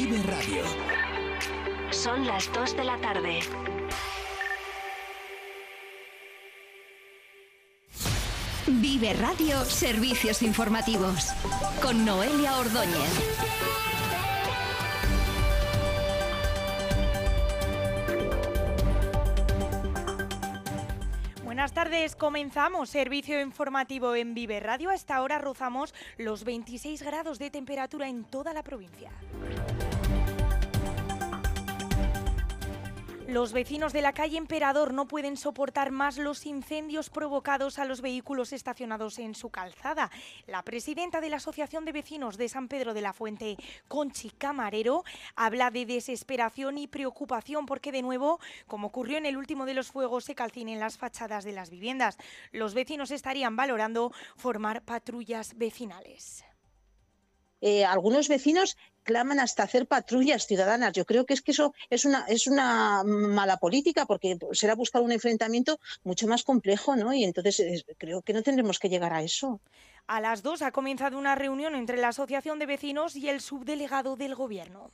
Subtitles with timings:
[0.00, 0.62] Vive Radio.
[1.90, 3.40] Son las 2 de la tarde.
[8.68, 11.30] Vive Radio Servicios Informativos
[11.82, 13.58] con Noelia Ordóñez.
[21.58, 24.90] Buenas tardes, comenzamos servicio informativo en Vive Radio.
[24.90, 29.10] A esta hora rozamos los 26 grados de temperatura en toda la provincia.
[33.28, 38.00] Los vecinos de la calle Emperador no pueden soportar más los incendios provocados a los
[38.00, 40.10] vehículos estacionados en su calzada.
[40.46, 45.04] La presidenta de la Asociación de Vecinos de San Pedro de la Fuente, Conchi Camarero,
[45.36, 49.88] habla de desesperación y preocupación porque de nuevo, como ocurrió en el último de los
[49.88, 52.16] fuegos, se calcinen las fachadas de las viviendas.
[52.50, 56.46] Los vecinos estarían valorando formar patrullas vecinales.
[57.60, 58.76] Eh, algunos vecinos
[59.08, 60.92] claman hasta hacer patrullas ciudadanas.
[60.92, 65.00] Yo creo que es que eso es una, es una mala política porque será buscar
[65.00, 67.14] un enfrentamiento mucho más complejo, ¿no?
[67.14, 69.62] Y entonces creo que no tendremos que llegar a eso.
[70.06, 74.14] A las dos ha comenzado una reunión entre la Asociación de Vecinos y el subdelegado
[74.16, 74.90] del Gobierno.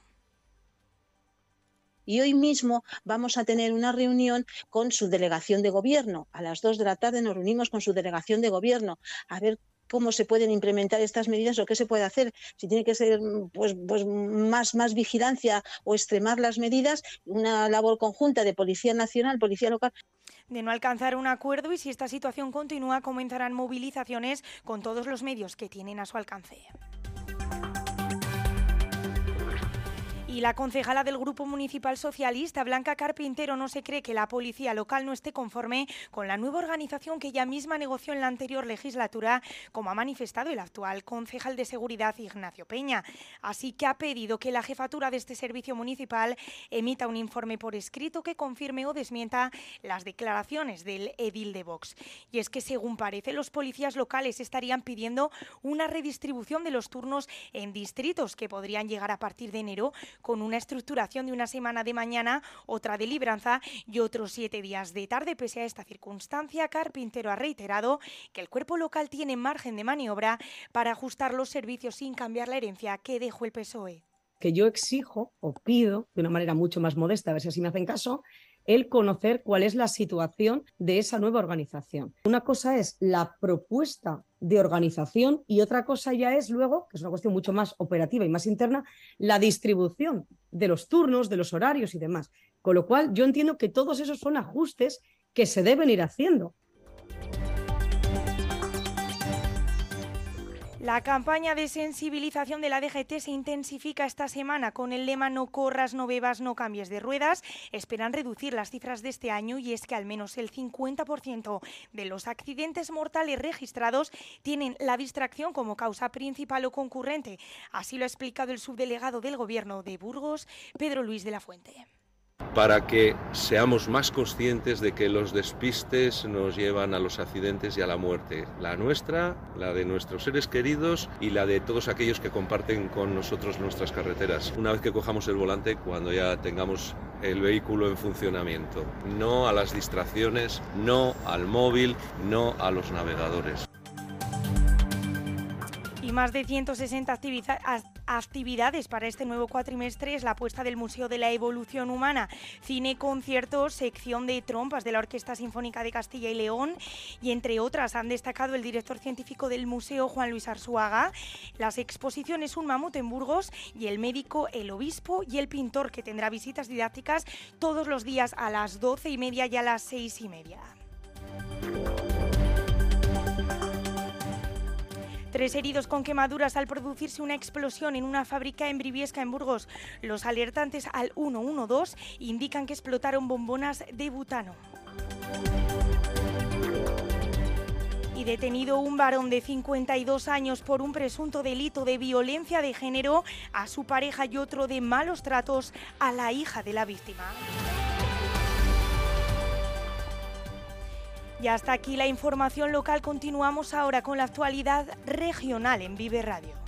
[2.07, 6.29] Y hoy mismo vamos a tener una reunión con su delegación de gobierno.
[6.31, 9.59] A las dos de la tarde nos reunimos con su delegación de gobierno a ver
[9.91, 13.21] cómo se pueden implementar estas medidas o qué se puede hacer, si tiene que ser
[13.53, 19.39] pues, pues más, más vigilancia o extremar las medidas, una labor conjunta de Policía Nacional,
[19.39, 19.93] Policía Local.
[20.49, 25.23] De no alcanzar un acuerdo y si esta situación continúa, comenzarán movilizaciones con todos los
[25.23, 26.67] medios que tienen a su alcance.
[30.35, 34.75] Y la concejala del Grupo Municipal Socialista, Blanca Carpintero, no se cree que la policía
[34.75, 38.67] local no esté conforme con la nueva organización que ella misma negoció en la anterior
[38.67, 43.05] legislatura, como ha manifestado el actual concejal de Seguridad, Ignacio Peña.
[43.43, 46.37] Así que ha pedido que la jefatura de este servicio municipal
[46.69, 49.53] emita un informe por escrito que confirme o desmienta
[49.85, 51.95] las declaraciones del edil de Vox.
[52.33, 55.31] Y es que, según parece, los policías locales estarían pidiendo
[55.63, 59.93] una redistribución de los turnos en distritos que podrían llegar a partir de enero
[60.25, 64.95] con una estructuración de una semana de mañana, otra de libranza y otros siete días
[64.95, 65.37] de tarde.
[65.37, 68.01] Pese a esta circunstancia, Carpintero ha reiterado
[68.33, 70.39] que el cuerpo local tiene margen de maniobra
[70.73, 74.03] para ajustar los servicios sin cambiar la herencia que dejó el PSOE.
[74.41, 77.61] Que yo exijo o pido, de una manera mucho más modesta, a ver si así
[77.61, 78.23] me hacen caso,
[78.65, 82.15] el conocer cuál es la situación de esa nueva organización.
[82.25, 87.03] Una cosa es la propuesta de organización y otra cosa ya es luego, que es
[87.03, 88.85] una cuestión mucho más operativa y más interna,
[89.19, 92.31] la distribución de los turnos, de los horarios y demás.
[92.63, 95.01] Con lo cual yo entiendo que todos esos son ajustes
[95.33, 96.55] que se deben ir haciendo.
[100.85, 105.47] La campaña de sensibilización de la DGT se intensifica esta semana con el lema No
[105.47, 107.43] corras, no bebas, no cambies de ruedas.
[107.73, 111.63] Esperan reducir las cifras de este año y es que al menos el 50%
[111.95, 114.13] de los accidentes mortales registrados
[114.43, 117.39] tienen la distracción como causa principal o concurrente.
[117.73, 120.47] Así lo ha explicado el subdelegado del Gobierno de Burgos,
[120.79, 121.87] Pedro Luis de la Fuente
[122.55, 127.83] para que seamos más conscientes de que los despistes nos llevan a los accidentes y
[127.83, 132.21] a la muerte, la nuestra, la de nuestros seres queridos y la de todos aquellos
[132.21, 134.53] que comparten con nosotros nuestras carreteras.
[134.57, 138.85] Una vez que cojamos el volante, cuando ya tengamos el vehículo en funcionamiento,
[139.19, 141.97] no a las distracciones, no al móvil,
[142.29, 143.69] no a los navegadores
[146.15, 147.13] más de 160
[148.07, 150.15] actividades para este nuevo cuatrimestre.
[150.15, 152.29] Es la apuesta del Museo de la Evolución Humana,
[152.63, 156.75] cine, conciertos, sección de trompas de la Orquesta Sinfónica de Castilla y León.
[157.21, 161.11] Y entre otras han destacado el director científico del museo Juan Luis Arzuaga,
[161.59, 166.05] las exposiciones Un mamut en Burgos y el médico, el obispo y el pintor que
[166.05, 167.25] tendrá visitas didácticas
[167.59, 170.61] todos los días a las 12 y media y a las 6 y media.
[175.35, 179.67] Tres heridos con quemaduras al producirse una explosión en una fábrica en Briviesca, en Burgos.
[180.01, 184.55] Los alertantes al 112 indican que explotaron bombonas de butano.
[188.15, 193.25] Y detenido un varón de 52 años por un presunto delito de violencia de género
[193.53, 197.25] a su pareja y otro de malos tratos a la hija de la víctima.
[201.45, 203.03] Y hasta aquí la información local.
[203.03, 206.64] Continuamos ahora con la actualidad regional en Vive Radio.